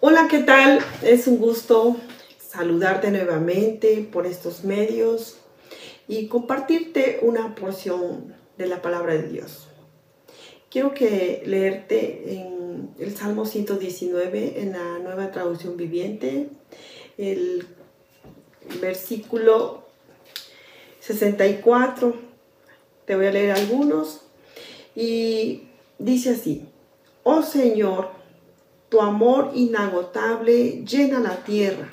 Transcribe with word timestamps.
Hola, 0.00 0.28
¿qué 0.30 0.38
tal? 0.38 0.78
Es 1.02 1.26
un 1.26 1.38
gusto 1.38 1.96
saludarte 2.38 3.10
nuevamente 3.10 4.08
por 4.10 4.26
estos 4.26 4.64
medios 4.64 5.38
y 6.08 6.28
compartirte 6.28 7.18
una 7.22 7.54
porción 7.54 8.34
de 8.56 8.66
la 8.66 8.80
palabra 8.82 9.14
de 9.14 9.24
Dios. 9.24 9.68
Quiero 10.70 10.94
que 10.94 11.42
leerte 11.44 12.34
en 12.34 12.55
el 12.98 13.16
Salmo 13.16 13.46
119 13.46 14.60
en 14.60 14.72
la 14.72 14.98
nueva 14.98 15.30
traducción 15.30 15.76
viviente, 15.76 16.48
el 17.18 17.66
versículo 18.80 19.84
64. 21.00 22.14
Te 23.04 23.16
voy 23.16 23.26
a 23.26 23.32
leer 23.32 23.52
algunos 23.52 24.22
y 24.94 25.62
dice 25.98 26.30
así, 26.30 26.66
oh 27.22 27.42
Señor, 27.42 28.10
tu 28.88 29.00
amor 29.00 29.52
inagotable 29.54 30.84
llena 30.84 31.20
la 31.20 31.36
tierra. 31.44 31.88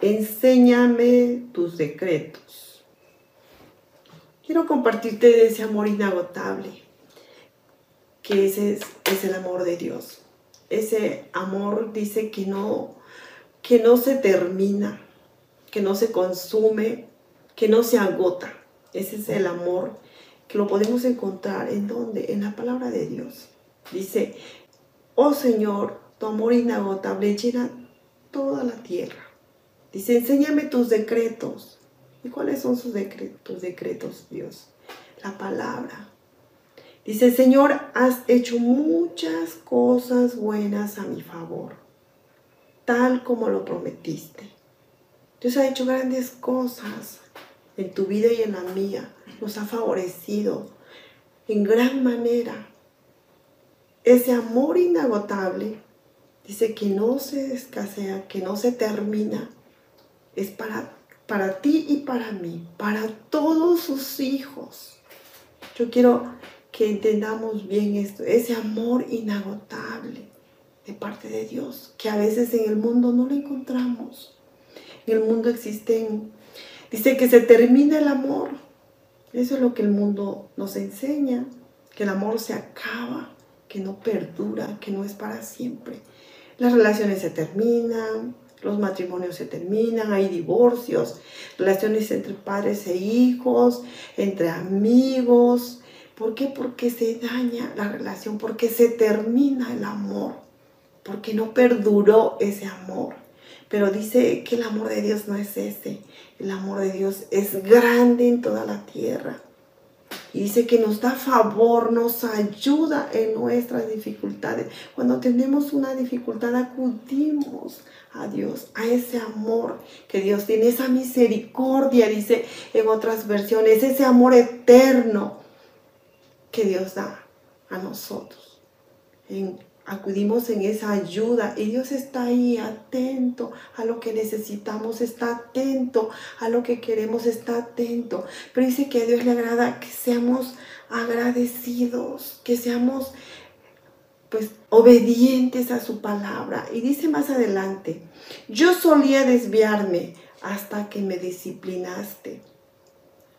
Enséñame 0.00 1.44
tus 1.52 1.76
decretos. 1.76 2.84
Quiero 4.44 4.66
compartirte 4.66 5.26
de 5.26 5.48
ese 5.48 5.62
amor 5.62 5.88
inagotable, 5.88 6.82
que 8.28 8.44
ese 8.44 8.78
es, 9.06 9.24
el 9.24 9.34
amor 9.34 9.64
de 9.64 9.78
Dios. 9.78 10.18
Ese 10.68 11.30
amor 11.32 11.94
dice 11.94 12.30
que 12.30 12.44
no, 12.44 12.94
que 13.62 13.78
no 13.78 13.96
se 13.96 14.16
termina, 14.16 15.00
que 15.70 15.80
no 15.80 15.94
se 15.94 16.12
consume, 16.12 17.06
que 17.56 17.68
no 17.68 17.82
se 17.82 17.98
agota. 17.98 18.52
Ese 18.92 19.16
es 19.16 19.30
el 19.30 19.46
amor 19.46 19.96
que 20.46 20.58
lo 20.58 20.66
podemos 20.66 21.06
encontrar 21.06 21.70
en 21.70 21.86
donde? 21.86 22.34
En 22.34 22.42
la 22.42 22.54
palabra 22.54 22.90
de 22.90 23.06
Dios. 23.06 23.48
Dice, 23.92 24.36
Oh 25.14 25.32
Señor, 25.32 25.98
tu 26.18 26.26
amor 26.26 26.52
inagotable 26.52 27.34
llena 27.34 27.70
toda 28.30 28.62
la 28.62 28.82
tierra. 28.82 29.24
Dice, 29.90 30.18
enséñame 30.18 30.64
tus 30.64 30.90
decretos. 30.90 31.78
¿Y 32.22 32.28
cuáles 32.28 32.60
son 32.60 32.76
sus 32.76 32.92
tus 33.42 33.62
decretos, 33.62 34.26
Dios? 34.28 34.68
La 35.24 35.38
palabra. 35.38 36.10
Dice, 37.08 37.34
Señor, 37.34 37.80
has 37.94 38.18
hecho 38.28 38.58
muchas 38.58 39.54
cosas 39.64 40.36
buenas 40.36 40.98
a 40.98 41.04
mi 41.04 41.22
favor, 41.22 41.72
tal 42.84 43.24
como 43.24 43.48
lo 43.48 43.64
prometiste. 43.64 44.50
Dios 45.40 45.56
ha 45.56 45.66
hecho 45.66 45.86
grandes 45.86 46.28
cosas 46.28 47.20
en 47.78 47.94
tu 47.94 48.04
vida 48.04 48.30
y 48.30 48.42
en 48.42 48.52
la 48.52 48.60
mía. 48.60 49.10
Nos 49.40 49.56
ha 49.56 49.64
favorecido 49.64 50.68
en 51.48 51.64
gran 51.64 52.04
manera 52.04 52.68
ese 54.04 54.32
amor 54.32 54.76
inagotable, 54.76 55.80
dice 56.46 56.74
que 56.74 56.90
no 56.90 57.18
se 57.20 57.54
escasea, 57.54 58.28
que 58.28 58.42
no 58.42 58.54
se 58.58 58.70
termina, 58.70 59.48
es 60.36 60.50
para, 60.50 60.92
para 61.26 61.62
ti 61.62 61.86
y 61.88 61.96
para 62.00 62.32
mí, 62.32 62.68
para 62.76 63.08
todos 63.30 63.80
sus 63.80 64.20
hijos. 64.20 64.98
Yo 65.74 65.88
quiero 65.88 66.36
que 66.78 66.88
entendamos 66.88 67.66
bien 67.66 67.96
esto, 67.96 68.22
ese 68.22 68.54
amor 68.54 69.04
inagotable 69.10 70.28
de 70.86 70.92
parte 70.92 71.28
de 71.28 71.44
Dios, 71.44 71.92
que 71.98 72.08
a 72.08 72.16
veces 72.16 72.54
en 72.54 72.70
el 72.70 72.76
mundo 72.76 73.12
no 73.12 73.26
lo 73.26 73.34
encontramos. 73.34 74.38
En 75.04 75.18
el 75.18 75.24
mundo 75.24 75.50
existen, 75.50 76.30
dice 76.92 77.16
que 77.16 77.28
se 77.28 77.40
termina 77.40 77.98
el 77.98 78.06
amor. 78.06 78.50
Eso 79.32 79.56
es 79.56 79.60
lo 79.60 79.74
que 79.74 79.82
el 79.82 79.90
mundo 79.90 80.50
nos 80.56 80.76
enseña, 80.76 81.46
que 81.96 82.04
el 82.04 82.10
amor 82.10 82.38
se 82.38 82.52
acaba 82.52 83.34
que 83.66 83.80
no 83.80 83.98
perdura, 83.98 84.78
que 84.80 84.92
no 84.92 85.02
es 85.02 85.14
para 85.14 85.42
siempre. 85.42 85.96
Las 86.58 86.74
relaciones 86.74 87.22
se 87.22 87.30
terminan, 87.30 88.36
los 88.62 88.78
matrimonios 88.78 89.34
se 89.34 89.46
terminan, 89.46 90.12
hay 90.12 90.28
divorcios, 90.28 91.16
relaciones 91.58 92.08
entre 92.12 92.34
padres 92.34 92.86
e 92.86 92.94
hijos, 92.94 93.82
entre 94.16 94.48
amigos. 94.48 95.80
¿Por 96.18 96.34
qué? 96.34 96.46
Porque 96.46 96.90
se 96.90 97.14
daña 97.14 97.72
la 97.76 97.88
relación, 97.88 98.38
porque 98.38 98.68
se 98.68 98.88
termina 98.88 99.72
el 99.72 99.84
amor, 99.84 100.32
porque 101.04 101.32
no 101.32 101.54
perduró 101.54 102.36
ese 102.40 102.66
amor. 102.66 103.14
Pero 103.68 103.92
dice 103.92 104.42
que 104.42 104.56
el 104.56 104.64
amor 104.64 104.88
de 104.88 105.00
Dios 105.00 105.28
no 105.28 105.36
es 105.36 105.56
ese. 105.56 106.00
El 106.40 106.50
amor 106.50 106.80
de 106.80 106.90
Dios 106.90 107.26
es 107.30 107.62
grande 107.62 108.28
en 108.28 108.42
toda 108.42 108.64
la 108.64 108.84
tierra. 108.86 109.40
Y 110.32 110.40
dice 110.40 110.66
que 110.66 110.80
nos 110.80 111.00
da 111.00 111.12
favor, 111.12 111.92
nos 111.92 112.24
ayuda 112.24 113.08
en 113.12 113.34
nuestras 113.34 113.88
dificultades. 113.88 114.66
Cuando 114.96 115.20
tenemos 115.20 115.72
una 115.72 115.94
dificultad 115.94 116.54
acudimos 116.56 117.82
a 118.12 118.26
Dios, 118.26 118.70
a 118.74 118.86
ese 118.86 119.18
amor 119.18 119.78
que 120.08 120.20
Dios 120.20 120.46
tiene, 120.46 120.66
esa 120.66 120.88
misericordia, 120.88 122.08
dice 122.08 122.44
en 122.74 122.88
otras 122.88 123.28
versiones, 123.28 123.84
ese 123.84 124.04
amor 124.04 124.34
eterno 124.34 125.46
que 126.50 126.64
Dios 126.64 126.94
da 126.94 127.24
a 127.70 127.78
nosotros. 127.78 128.60
Acudimos 129.88 130.50
en 130.50 130.62
esa 130.62 130.92
ayuda 130.92 131.54
y 131.56 131.64
Dios 131.70 131.92
está 131.92 132.24
ahí 132.24 132.58
atento 132.58 133.52
a 133.74 133.86
lo 133.86 134.00
que 134.00 134.12
necesitamos, 134.12 135.00
está 135.00 135.34
atento 135.34 136.10
a 136.40 136.50
lo 136.50 136.62
que 136.62 136.78
queremos, 136.78 137.24
está 137.24 137.56
atento. 137.56 138.26
Pero 138.52 138.66
dice 138.66 138.90
que 138.90 139.02
a 139.02 139.06
Dios 139.06 139.24
le 139.24 139.30
agrada 139.30 139.80
que 139.80 139.88
seamos 139.88 140.56
agradecidos, 140.90 142.40
que 142.44 142.58
seamos 142.58 143.12
pues 144.28 144.50
obedientes 144.68 145.70
a 145.70 145.80
su 145.80 146.02
palabra. 146.02 146.66
Y 146.70 146.82
dice 146.82 147.08
más 147.08 147.30
adelante, 147.30 148.02
yo 148.48 148.74
solía 148.74 149.24
desviarme 149.24 150.14
hasta 150.42 150.90
que 150.90 151.00
me 151.00 151.16
disciplinaste, 151.16 152.42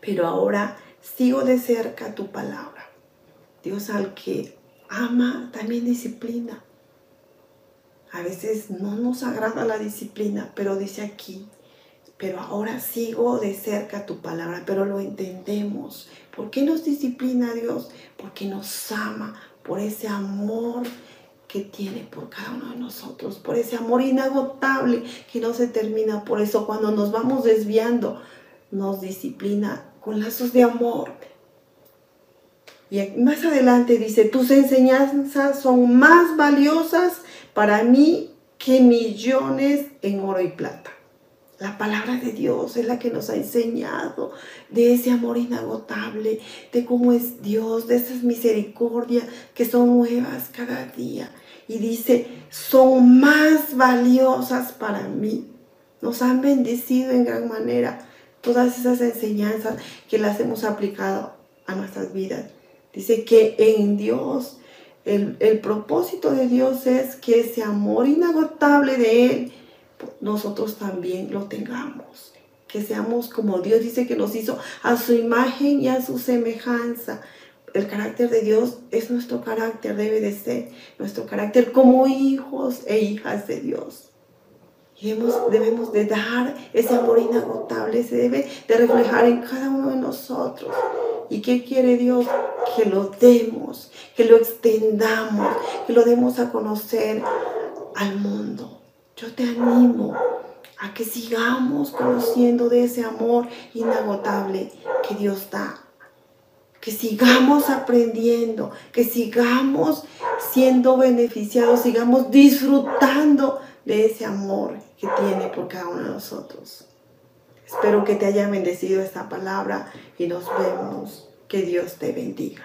pero 0.00 0.26
ahora 0.26 0.76
sigo 1.00 1.42
de 1.42 1.58
cerca 1.58 2.14
tu 2.16 2.32
palabra. 2.32 2.79
Dios 3.62 3.90
al 3.90 4.14
que 4.14 4.56
ama 4.88 5.50
también 5.52 5.84
disciplina. 5.84 6.62
A 8.12 8.22
veces 8.22 8.70
no 8.70 8.96
nos 8.96 9.22
agrada 9.22 9.64
la 9.64 9.78
disciplina, 9.78 10.50
pero 10.54 10.76
dice 10.76 11.02
aquí, 11.02 11.46
pero 12.16 12.40
ahora 12.40 12.80
sigo 12.80 13.38
de 13.38 13.54
cerca 13.54 14.04
tu 14.04 14.18
palabra, 14.18 14.64
pero 14.66 14.84
lo 14.84 15.00
entendemos. 15.00 16.08
¿Por 16.34 16.50
qué 16.50 16.62
nos 16.62 16.84
disciplina 16.84 17.54
Dios? 17.54 17.90
Porque 18.16 18.46
nos 18.46 18.90
ama, 18.92 19.40
por 19.62 19.78
ese 19.78 20.08
amor 20.08 20.82
que 21.48 21.60
tiene 21.60 22.06
por 22.10 22.28
cada 22.28 22.52
uno 22.52 22.70
de 22.70 22.76
nosotros, 22.76 23.38
por 23.38 23.56
ese 23.56 23.76
amor 23.76 24.02
inagotable 24.02 25.02
que 25.32 25.40
no 25.40 25.52
se 25.54 25.66
termina. 25.66 26.24
Por 26.24 26.40
eso 26.40 26.66
cuando 26.66 26.90
nos 26.92 27.10
vamos 27.10 27.44
desviando, 27.44 28.20
nos 28.70 29.00
disciplina 29.00 29.84
con 30.00 30.20
lazos 30.20 30.52
de 30.52 30.62
amor, 30.62 31.12
y 32.90 33.00
más 33.18 33.44
adelante 33.44 33.98
dice, 33.98 34.24
tus 34.24 34.50
enseñanzas 34.50 35.60
son 35.60 35.96
más 35.96 36.36
valiosas 36.36 37.18
para 37.54 37.84
mí 37.84 38.30
que 38.58 38.80
millones 38.80 39.86
en 40.02 40.20
oro 40.20 40.40
y 40.40 40.48
plata. 40.48 40.90
La 41.60 41.78
palabra 41.78 42.16
de 42.16 42.32
Dios 42.32 42.76
es 42.76 42.86
la 42.86 42.98
que 42.98 43.10
nos 43.10 43.30
ha 43.30 43.36
enseñado 43.36 44.32
de 44.70 44.94
ese 44.94 45.10
amor 45.10 45.36
inagotable, 45.36 46.40
de 46.72 46.84
cómo 46.84 47.12
es 47.12 47.42
Dios, 47.42 47.86
de 47.86 47.96
esas 47.96 48.22
misericordias 48.22 49.24
que 49.54 49.66
son 49.66 49.98
nuevas 49.98 50.48
cada 50.50 50.86
día. 50.86 51.30
Y 51.68 51.78
dice, 51.78 52.26
son 52.48 53.20
más 53.20 53.76
valiosas 53.76 54.72
para 54.72 55.02
mí. 55.06 55.52
Nos 56.00 56.22
han 56.22 56.40
bendecido 56.40 57.12
en 57.12 57.24
gran 57.24 57.46
manera 57.46 58.08
todas 58.40 58.78
esas 58.78 59.00
enseñanzas 59.02 59.76
que 60.08 60.18
las 60.18 60.40
hemos 60.40 60.64
aplicado 60.64 61.34
a 61.66 61.74
nuestras 61.74 62.12
vidas. 62.14 62.46
Dice 62.92 63.24
que 63.24 63.54
en 63.58 63.96
Dios, 63.96 64.56
el, 65.04 65.60
propósito 65.60 66.32
de 66.32 66.48
Dios 66.48 66.86
es 66.86 67.16
que 67.16 67.40
ese 67.40 67.62
amor 67.62 68.08
inagotable 68.08 68.96
de 68.96 69.26
Él, 69.26 69.52
nosotros 70.20 70.76
también 70.76 71.32
lo 71.32 71.44
tengamos. 71.44 72.32
Que 72.66 72.82
seamos 72.82 73.28
como 73.28 73.60
Dios 73.60 73.80
dice 73.80 74.06
que 74.06 74.16
nos 74.16 74.34
hizo 74.34 74.58
a 74.82 74.96
su 74.96 75.14
imagen 75.14 75.80
y 75.80 75.88
a 75.88 76.04
su 76.04 76.18
semejanza. 76.18 77.20
El 77.74 77.88
carácter 77.88 78.30
de 78.30 78.42
Dios 78.42 78.78
es 78.90 79.10
nuestro 79.10 79.42
carácter, 79.42 79.96
debe 79.96 80.20
de 80.20 80.32
ser 80.32 80.70
nuestro 80.98 81.26
carácter 81.26 81.72
como 81.72 82.06
hijos 82.06 82.80
e 82.86 83.00
hijas 83.00 83.46
de 83.46 83.60
Dios. 83.60 84.09
Y 85.00 85.08
debemos, 85.08 85.50
debemos 85.50 85.92
de 85.92 86.04
dar 86.04 86.54
ese 86.72 86.94
amor 86.94 87.18
inagotable, 87.18 88.04
se 88.04 88.16
debe 88.16 88.50
de 88.68 88.76
reflejar 88.76 89.24
en 89.24 89.40
cada 89.40 89.70
uno 89.70 89.90
de 89.90 89.96
nosotros. 89.96 90.74
¿Y 91.30 91.40
qué 91.40 91.64
quiere 91.64 91.96
Dios? 91.96 92.26
Que 92.76 92.84
lo 92.84 93.04
demos, 93.04 93.90
que 94.14 94.24
lo 94.24 94.36
extendamos, 94.36 95.56
que 95.86 95.92
lo 95.94 96.04
demos 96.04 96.38
a 96.38 96.50
conocer 96.52 97.22
al 97.96 98.16
mundo. 98.16 98.78
yo 99.16 99.32
te 99.34 99.42
animo 99.42 100.14
a 100.78 100.94
que 100.94 101.04
sigamos 101.04 101.90
conociendo 101.90 102.68
de 102.70 102.84
ese 102.84 103.04
amor 103.04 103.46
inagotable 103.74 104.72
que 105.06 105.14
Dios 105.14 105.50
da. 105.50 105.78
Que 106.80 106.90
sigamos 106.90 107.68
aprendiendo, 107.68 108.70
que 108.90 109.04
sigamos 109.04 110.04
siendo 110.52 110.96
beneficiados, 110.96 111.80
sigamos 111.80 112.30
disfrutando 112.30 113.60
de 113.84 114.06
ese 114.06 114.24
amor 114.24 114.78
que 114.98 115.08
tiene 115.18 115.48
por 115.48 115.68
cada 115.68 115.88
uno 115.88 116.02
de 116.02 116.08
nosotros. 116.08 116.86
Espero 117.66 118.04
que 118.04 118.16
te 118.16 118.26
haya 118.26 118.48
bendecido 118.48 119.00
esta 119.00 119.28
palabra 119.28 119.92
y 120.18 120.26
nos 120.26 120.44
vemos. 120.58 121.28
Que 121.48 121.62
Dios 121.62 121.96
te 121.96 122.12
bendiga. 122.12 122.62